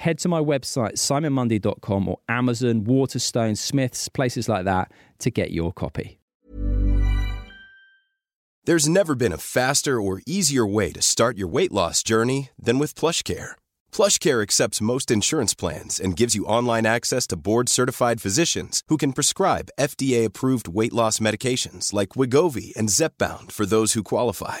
head 0.00 0.18
to 0.18 0.28
my 0.28 0.40
website, 0.40 0.94
simonmundie.com 0.94 2.08
or 2.08 2.18
Amazon, 2.28 2.84
Waterstone, 2.84 3.54
Smiths, 3.54 4.08
places 4.08 4.48
like 4.48 4.64
that 4.64 4.90
to 5.18 5.30
get 5.30 5.50
your 5.50 5.72
copy. 5.72 6.18
There's 8.64 8.88
never 8.88 9.14
been 9.14 9.32
a 9.32 9.38
faster 9.38 10.00
or 10.00 10.22
easier 10.26 10.66
way 10.66 10.92
to 10.92 11.02
start 11.02 11.36
your 11.36 11.48
weight 11.48 11.72
loss 11.72 12.02
journey 12.02 12.50
than 12.58 12.78
with 12.78 12.94
PlushCare. 12.94 13.52
PlushCare 13.92 14.42
accepts 14.42 14.80
most 14.80 15.10
insurance 15.10 15.54
plans 15.54 16.00
and 16.00 16.16
gives 16.16 16.34
you 16.34 16.44
online 16.44 16.86
access 16.86 17.26
to 17.28 17.36
board-certified 17.36 18.22
physicians 18.22 18.82
who 18.88 18.96
can 18.96 19.12
prescribe 19.12 19.70
FDA-approved 19.78 20.68
weight 20.68 20.92
loss 20.92 21.18
medications 21.20 21.92
like 21.92 22.10
Wegovy 22.10 22.74
and 22.76 22.90
Zepbound 22.90 23.50
for 23.52 23.66
those 23.66 23.94
who 23.94 24.02
qualify 24.02 24.60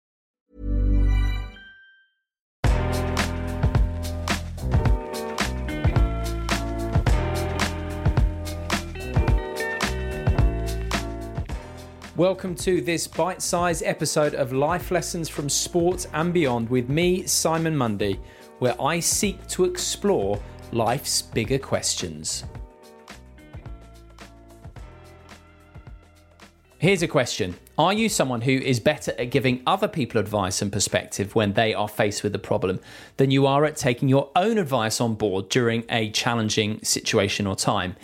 Welcome 12.17 12.55
to 12.55 12.81
this 12.81 13.07
bite 13.07 13.41
sized 13.41 13.83
episode 13.85 14.35
of 14.35 14.51
Life 14.51 14.91
Lessons 14.91 15.29
from 15.29 15.47
Sport 15.47 16.07
and 16.11 16.33
Beyond 16.33 16.69
with 16.69 16.89
me, 16.89 17.25
Simon 17.25 17.73
Mundie, 17.73 18.19
where 18.59 18.75
I 18.81 18.99
seek 18.99 19.47
to 19.47 19.63
explore 19.63 20.37
life's 20.73 21.21
bigger 21.21 21.57
questions. 21.57 22.43
Here's 26.79 27.01
a 27.01 27.07
question 27.07 27.55
Are 27.77 27.93
you 27.93 28.09
someone 28.09 28.41
who 28.41 28.57
is 28.57 28.81
better 28.81 29.13
at 29.17 29.31
giving 29.31 29.63
other 29.65 29.87
people 29.87 30.19
advice 30.19 30.61
and 30.61 30.69
perspective 30.69 31.33
when 31.33 31.53
they 31.53 31.73
are 31.73 31.87
faced 31.87 32.23
with 32.23 32.35
a 32.35 32.39
problem 32.39 32.81
than 33.15 33.31
you 33.31 33.47
are 33.47 33.63
at 33.63 33.77
taking 33.77 34.09
your 34.09 34.29
own 34.35 34.57
advice 34.57 34.99
on 34.99 35.13
board 35.13 35.47
during 35.47 35.85
a 35.89 36.11
challenging 36.11 36.83
situation 36.83 37.47
or 37.47 37.55
time? 37.55 37.95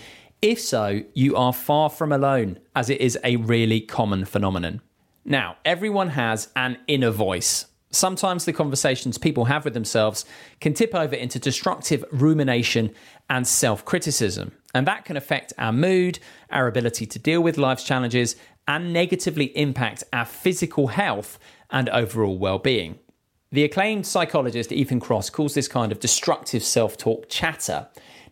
If 0.42 0.60
so, 0.60 1.02
you 1.16 1.36
are 1.36 1.52
far 1.52 1.90
from 1.90 2.12
alone, 2.12 2.60
as 2.76 2.90
it 2.92 3.02
is 3.02 3.18
a 3.24 3.38
really 3.38 3.82
common 3.82 4.26
phenomenon. 4.26 4.82
Now, 5.26 5.58
everyone 5.66 6.10
has 6.10 6.50
an 6.56 6.78
inner 6.88 7.10
voice. 7.10 7.66
Sometimes 7.90 8.46
the 8.46 8.54
conversations 8.54 9.18
people 9.18 9.46
have 9.46 9.66
with 9.66 9.74
themselves 9.74 10.26
can 10.60 10.76
tip 10.76 10.94
over 10.94 11.16
into 11.16 11.40
destructive 11.40 12.06
rumination 12.12 12.94
and 13.30 13.48
self 13.48 13.84
criticism, 13.84 14.52
and 14.76 14.86
that 14.86 15.06
can 15.06 15.18
affect 15.18 15.54
our 15.58 15.74
mood, 15.74 16.20
our 16.52 16.68
ability 16.68 17.08
to 17.08 17.20
deal 17.20 17.42
with 17.42 17.58
life's 17.58 17.84
challenges, 17.84 18.36
and 18.68 18.94
negatively 18.94 19.46
impact 19.58 20.04
our 20.14 20.26
physical 20.26 20.88
health 20.88 21.40
and 21.72 21.90
overall 21.90 22.38
well 22.38 22.60
being. 22.60 23.00
The 23.52 23.64
acclaimed 23.64 24.06
psychologist 24.06 24.72
Ethan 24.72 25.00
Kross 25.00 25.32
calls 25.32 25.54
this 25.54 25.68
kind 25.68 25.92
of 25.92 26.00
destructive 26.00 26.64
self 26.64 26.96
talk 26.96 27.28
chatter. 27.30 27.88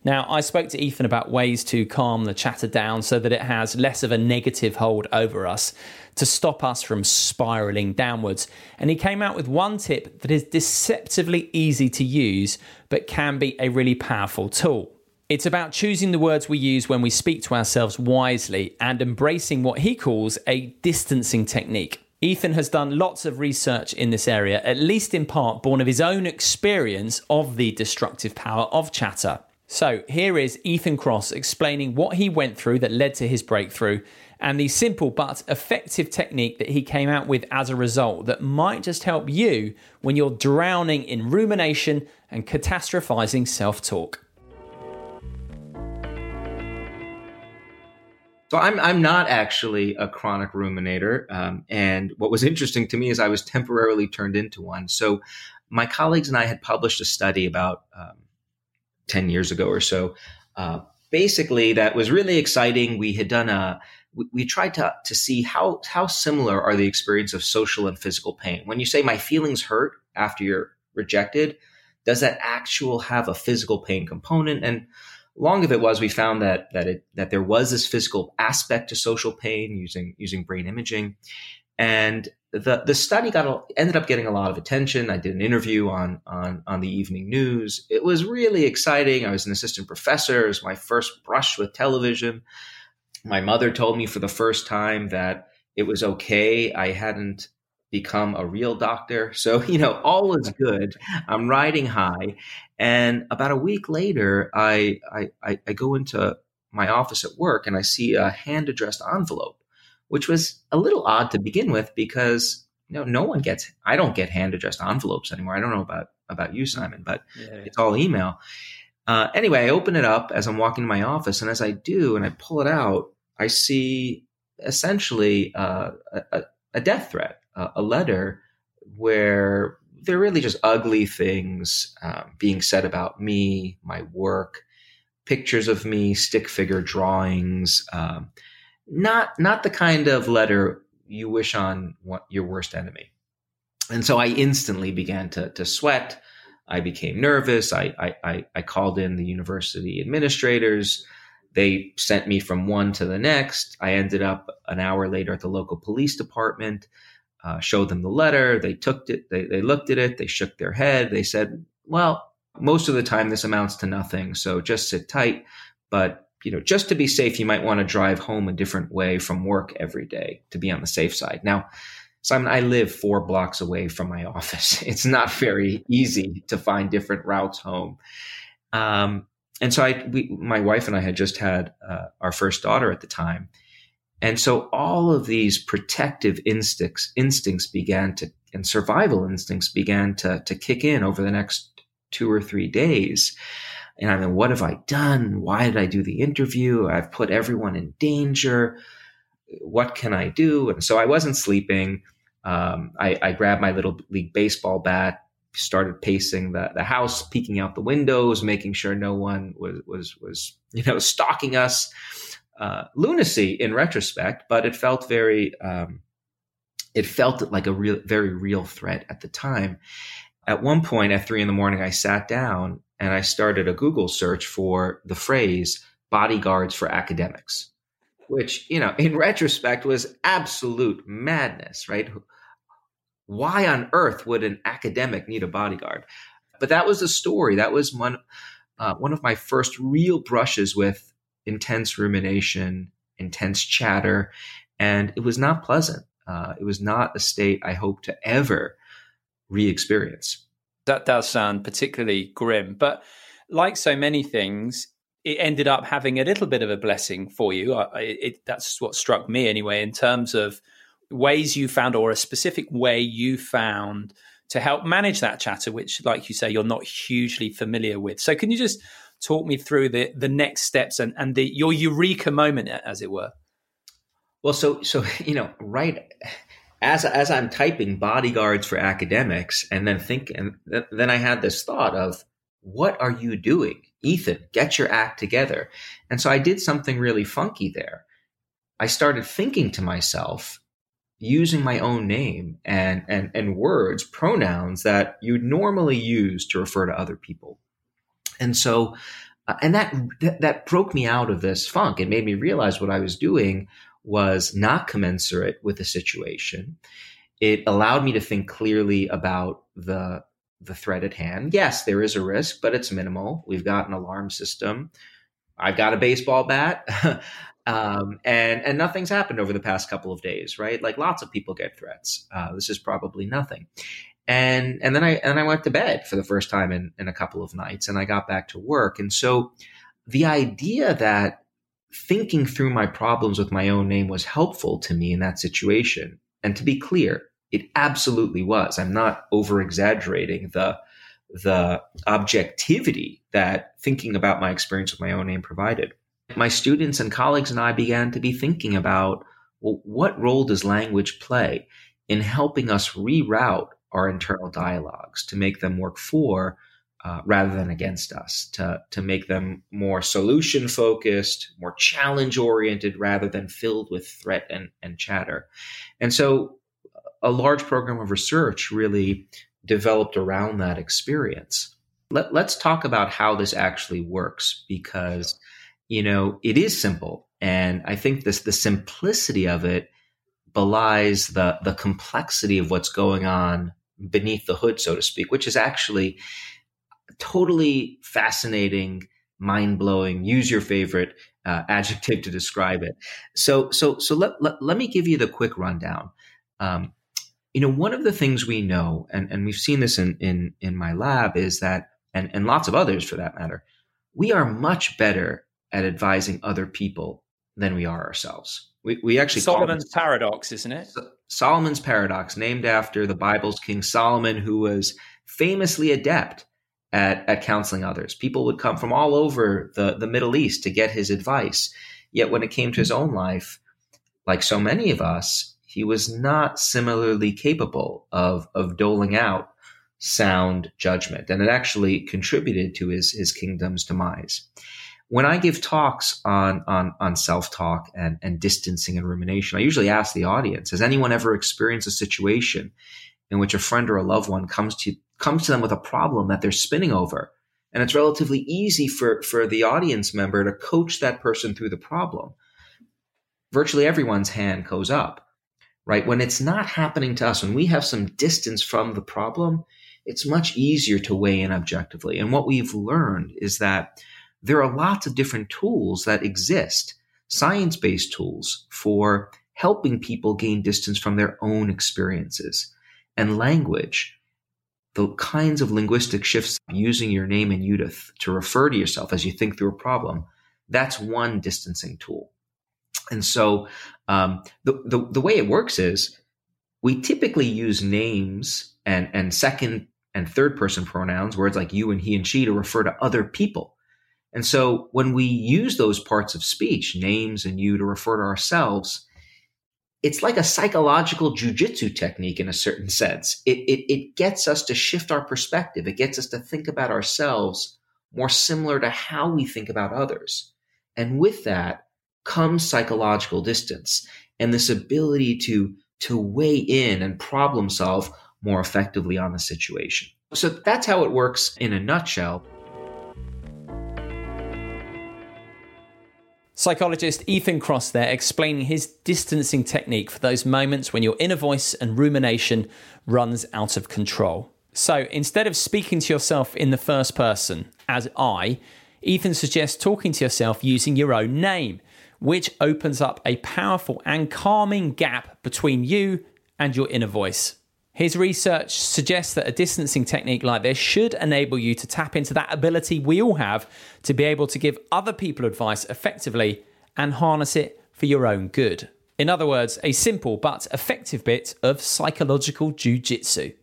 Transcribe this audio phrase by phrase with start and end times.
[0.06, 3.42] Now, I spoke to Ethan about ways to calm the chatter down so that it
[3.42, 5.74] has less of a negative hold over us
[6.14, 8.46] to stop us from spiraling downwards.
[8.78, 12.56] And he came out with one tip that is deceptively easy to use,
[12.88, 14.92] but can be a really powerful tool.
[15.28, 19.64] It's about choosing the words we use when we speak to ourselves wisely and embracing
[19.64, 22.00] what he calls a distancing technique.
[22.20, 25.88] Ethan has done lots of research in this area, at least in part born of
[25.88, 29.40] his own experience of the destructive power of chatter.
[29.68, 34.00] So here is Ethan Kross explaining what he went through that led to his breakthrough
[34.38, 38.40] and the simple but effective technique that he came out with as a result that
[38.40, 44.24] might just help you when you're drowning in rumination and catastrophizing self talk.
[48.52, 53.10] So I'm I'm not actually a chronic ruminator, um, and what was interesting to me
[53.10, 54.86] is I was temporarily turned into one.
[54.86, 55.20] So
[55.68, 58.12] my colleagues and I had published a study about um,
[59.08, 60.14] 10 years ago or so.
[60.56, 60.80] Uh,
[61.10, 62.98] basically, that was really exciting.
[62.98, 63.80] We had done a,
[64.14, 67.98] we, we, tried to, to see how, how similar are the experience of social and
[67.98, 68.62] physical pain.
[68.64, 71.56] When you say my feelings hurt after you're rejected,
[72.04, 74.64] does that actual have a physical pain component?
[74.64, 74.86] And
[75.36, 78.88] long of it was we found that that it that there was this physical aspect
[78.88, 81.16] to social pain using using brain imaging
[81.78, 82.28] and
[82.58, 85.10] the the study got ended up getting a lot of attention.
[85.10, 87.86] I did an interview on on on the evening news.
[87.90, 89.24] It was really exciting.
[89.24, 90.44] I was an assistant professor.
[90.44, 92.42] It was my first brush with television.
[93.24, 96.72] My mother told me for the first time that it was okay.
[96.72, 97.48] I hadn't
[97.90, 99.32] become a real doctor.
[99.46, 100.96] So, you know, all is good.
[101.28, 102.36] I'm riding high.
[102.78, 106.36] And about a week later, I, I, I go into
[106.72, 109.58] my office at work and I see a hand addressed envelope
[110.08, 113.96] which was a little odd to begin with because you know no one gets I
[113.96, 115.56] don't get hand addressed envelopes anymore.
[115.56, 117.62] I don't know about about you, Simon, but yeah.
[117.64, 118.38] it's all email.
[119.06, 121.70] Uh, anyway, I open it up as I'm walking to my office, and as I
[121.70, 124.24] do, and I pull it out, I see
[124.64, 125.90] essentially uh,
[126.32, 126.42] a,
[126.74, 128.42] a, death threat, uh, a letter
[128.96, 134.62] where they're really just ugly things um, being said about me, my work,
[135.24, 137.84] pictures of me, stick figure drawings.
[137.92, 138.30] Um,
[138.88, 141.94] not not the kind of letter you wish on
[142.28, 143.10] your worst enemy.
[143.90, 146.20] And so I instantly began to, to sweat.
[146.66, 147.72] I became nervous.
[147.72, 151.06] I, I, I called in the university administrators.
[151.52, 153.76] They sent me from one to the next.
[153.80, 156.88] I ended up an hour later at the local police department,
[157.44, 158.58] uh, showed them the letter.
[158.58, 161.12] They took it, they, they looked at it, they shook their head.
[161.12, 164.34] They said, well, most of the time this amounts to nothing.
[164.34, 165.44] So just sit tight.
[165.88, 168.92] But, you know, just to be safe, you might want to drive home a different
[168.92, 171.40] way from work every day to be on the safe side.
[171.42, 171.68] Now,
[172.22, 174.80] Simon, I live four blocks away from my office.
[174.82, 177.98] It's not very easy to find different routes home.
[178.72, 179.26] Um,
[179.60, 182.92] and so I, we, my wife and I had just had uh, our first daughter
[182.92, 183.48] at the time.
[184.22, 190.44] And so all of these protective instincts, instincts began to, and survival instincts began to,
[190.46, 191.82] to kick in over the next
[192.12, 193.36] two or three days.
[193.98, 195.40] And I mean, what have I done?
[195.40, 196.88] Why did I do the interview?
[196.88, 198.78] I've put everyone in danger.
[199.60, 200.70] What can I do?
[200.70, 202.02] And so I wasn't sleeping.
[202.44, 207.58] Um, I, I, grabbed my little league baseball bat, started pacing the, the house, peeking
[207.58, 211.92] out the windows, making sure no one was was was you know stalking us.
[212.58, 216.00] Uh, lunacy in retrospect, but it felt very um,
[216.94, 219.78] it felt like a real very real threat at the time.
[220.46, 223.74] At one point, at three in the morning, I sat down and I started a
[223.74, 227.70] Google search for the phrase "bodyguards for academics."
[228.28, 232.10] which you know in retrospect was absolute madness right
[233.26, 236.04] why on earth would an academic need a bodyguard?
[236.58, 237.56] But that was the story.
[237.56, 238.18] That was one
[238.78, 241.12] uh, one of my first real brushes with
[241.46, 244.30] intense rumination, intense chatter,
[244.78, 246.04] and it was not pleasant.
[246.26, 248.76] Uh, it was not a state I hope to ever
[249.48, 250.45] re-experience.
[250.86, 253.02] That does sound particularly grim, but
[253.50, 254.88] like so many things,
[255.24, 257.74] it ended up having a little bit of a blessing for you.
[257.74, 260.60] I, it, that's what struck me anyway, in terms of
[261.10, 264.12] ways you found or a specific way you found
[264.48, 268.34] to help manage that chatter which like you say you're not hugely familiar with so
[268.34, 268.80] can you just
[269.22, 273.10] talk me through the the next steps and and the your eureka moment as it
[273.10, 273.30] were
[274.42, 276.12] well so so you know right
[276.86, 281.42] as as i'm typing bodyguards for academics and then think and th- then i had
[281.42, 282.24] this thought of
[282.60, 285.68] what are you doing ethan get your act together
[286.10, 288.04] and so i did something really funky there
[288.78, 290.60] i started thinking to myself
[291.18, 296.86] using my own name and, and, and words, pronouns that you'd normally use to refer
[296.86, 297.58] to other people.
[298.38, 298.96] And so,
[299.48, 302.00] uh, and that, that, that broke me out of this funk.
[302.00, 303.68] It made me realize what I was doing
[304.06, 306.78] was not commensurate with the situation.
[307.40, 310.24] It allowed me to think clearly about the,
[310.62, 311.52] the threat at hand.
[311.52, 313.44] Yes, there is a risk, but it's minimal.
[313.46, 314.90] We've got an alarm system.
[315.58, 316.88] I've got a baseball bat.
[317.66, 320.80] Um, and and nothing's happened over the past couple of days, right?
[320.80, 322.26] Like lots of people get threats.
[322.32, 323.66] Uh, this is probably nothing.
[324.28, 327.08] And and then I and I went to bed for the first time in, in
[327.08, 329.00] a couple of nights, and I got back to work.
[329.00, 329.52] And so
[330.06, 331.42] the idea that
[331.96, 336.18] thinking through my problems with my own name was helpful to me in that situation.
[336.42, 338.78] And to be clear, it absolutely was.
[338.78, 340.78] I'm not over exaggerating the
[341.42, 345.92] the objectivity that thinking about my experience with my own name provided
[346.36, 349.24] my students and colleagues and I began to be thinking about
[349.60, 351.66] well, what role does language play
[352.08, 356.56] in helping us reroute our internal dialogues to make them work for
[357.06, 362.98] uh, rather than against us, to, to make them more solution focused, more challenge oriented
[362.98, 365.46] rather than filled with threat and, and chatter.
[366.00, 366.56] And so
[367.22, 369.28] a large program of research really
[369.64, 371.76] developed around that experience.
[372.10, 375.38] Let, let's talk about how this actually works because
[375.88, 377.28] you know, it is simple.
[377.40, 379.90] And I think this, the simplicity of it
[380.52, 383.72] belies the, the complexity of what's going on
[384.10, 386.18] beneath the hood, so to speak, which is actually
[387.18, 389.08] totally fascinating,
[389.38, 390.24] mind blowing.
[390.24, 392.96] Use your favorite uh, adjective to describe it.
[393.34, 396.10] So, so, so let, let, let me give you the quick rundown.
[396.60, 396.92] Um,
[397.54, 400.54] you know, one of the things we know, and, and we've seen this in, in,
[400.60, 403.64] in my lab is that, and, and lots of others for that matter,
[404.14, 407.22] we are much better at advising other people
[407.56, 408.70] than we are ourselves.
[408.84, 410.88] We, we actually Solomon's paradox, isn't it?
[411.28, 414.96] Solomon's paradox, named after the Bible's King Solomon, who was
[415.26, 416.46] famously adept
[416.96, 418.14] at, at counseling others.
[418.14, 421.68] People would come from all over the, the Middle East to get his advice.
[422.10, 423.60] Yet when it came to his own life,
[424.26, 429.50] like so many of us, he was not similarly capable of, of doling out
[429.98, 431.28] sound judgment.
[431.28, 434.48] And it actually contributed to his, his kingdom's demise.
[435.08, 439.62] when I give talks on on on self talk and and distancing and rumination, I
[439.62, 442.72] usually ask the audience: Has anyone ever experienced a situation
[443.30, 445.76] in which a friend or a loved one comes to comes to them with a
[445.76, 447.32] problem that they're spinning over,
[447.72, 451.76] and it's relatively easy for for the audience member to coach that person through the
[451.76, 452.34] problem?
[453.52, 455.26] Virtually everyone's hand goes up,
[455.86, 456.06] right?
[456.06, 459.64] When it's not happening to us, when we have some distance from the problem,
[460.04, 462.18] it's much easier to weigh in objectively.
[462.18, 464.00] And what we've learned is that
[464.42, 466.94] there are lots of different tools that exist,
[467.28, 472.72] science based tools for helping people gain distance from their own experiences.
[473.16, 474.18] And language,
[474.94, 479.12] the kinds of linguistic shifts using your name and you to, to refer to yourself
[479.12, 480.24] as you think through a problem,
[480.68, 482.30] that's one distancing tool.
[483.10, 483.68] And so
[484.08, 486.18] um, the, the, the way it works is
[486.82, 492.00] we typically use names and, and second and third person pronouns, words like you and
[492.00, 493.74] he and she, to refer to other people.
[494.32, 498.22] And so when we use those parts of speech, names and you, to refer to
[498.22, 499.06] ourselves,
[500.06, 503.42] it's like a psychological jujitsu technique in a certain sense.
[503.44, 505.88] It, it, it gets us to shift our perspective.
[505.88, 507.76] It gets us to think about ourselves
[508.14, 510.52] more similar to how we think about others.
[510.96, 511.88] And with that
[512.22, 514.06] comes psychological distance
[514.38, 518.08] and this ability to, to weigh in and problem solve
[518.42, 520.08] more effectively on the situation.
[520.34, 522.46] So that's how it works in a nutshell.
[526.58, 531.74] Psychologist Ethan Kross there explaining his distancing technique for those moments when your inner voice
[531.74, 532.66] and rumination
[533.04, 534.54] runs out of control.
[534.72, 538.58] So instead of speaking to yourself in the first person as I,
[539.02, 541.82] Ethan suggests talking to yourself using your own name,
[542.20, 546.24] which opens up a powerful and calming gap between you
[546.58, 547.56] and your inner voice.
[547.96, 552.34] His research suggests that a distancing technique like this should enable you to tap into
[552.34, 553.66] that ability we all have
[554.02, 556.62] to be able to give other people advice effectively
[556.98, 558.90] and harness it for your own good.
[559.16, 563.54] In other words, a simple but effective bit of psychological jujitsu.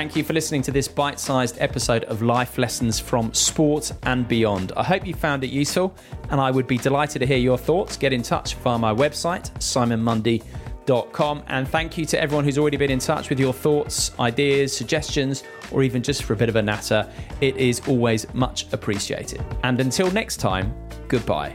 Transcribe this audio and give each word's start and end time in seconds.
Thank 0.00 0.16
you 0.16 0.24
for 0.24 0.32
listening 0.32 0.62
to 0.62 0.70
this 0.70 0.88
bite 0.88 1.20
sized 1.20 1.58
episode 1.60 2.04
of 2.04 2.22
Life 2.22 2.56
Lessons 2.56 2.98
from 2.98 3.34
Sport 3.34 3.92
and 4.04 4.26
Beyond. 4.26 4.72
I 4.74 4.82
hope 4.82 5.06
you 5.06 5.12
found 5.12 5.44
it 5.44 5.50
useful, 5.50 5.94
and 6.30 6.40
I 6.40 6.50
would 6.50 6.66
be 6.66 6.78
delighted 6.78 7.18
to 7.18 7.26
hear 7.26 7.36
your 7.36 7.58
thoughts. 7.58 7.98
Get 7.98 8.14
in 8.14 8.22
touch 8.22 8.54
via 8.54 8.78
my 8.78 8.94
website, 8.94 9.50
simonmundie.com. 9.58 11.42
And 11.48 11.68
thank 11.68 11.98
you 11.98 12.06
to 12.06 12.18
everyone 12.18 12.46
who's 12.46 12.56
already 12.56 12.78
been 12.78 12.90
in 12.90 12.98
touch 12.98 13.28
with 13.28 13.38
your 13.38 13.52
thoughts, 13.52 14.18
ideas, 14.18 14.74
suggestions, 14.74 15.44
or 15.70 15.82
even 15.82 16.02
just 16.02 16.22
for 16.22 16.32
a 16.32 16.36
bit 16.36 16.48
of 16.48 16.56
a 16.56 16.62
natter. 16.62 17.06
It 17.42 17.58
is 17.58 17.86
always 17.86 18.24
much 18.32 18.72
appreciated. 18.72 19.44
And 19.64 19.80
until 19.80 20.10
next 20.12 20.38
time, 20.38 20.74
goodbye. 21.08 21.54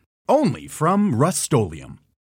only 0.31 0.65
from 0.65 1.13
Rust-Oleum 1.13 1.99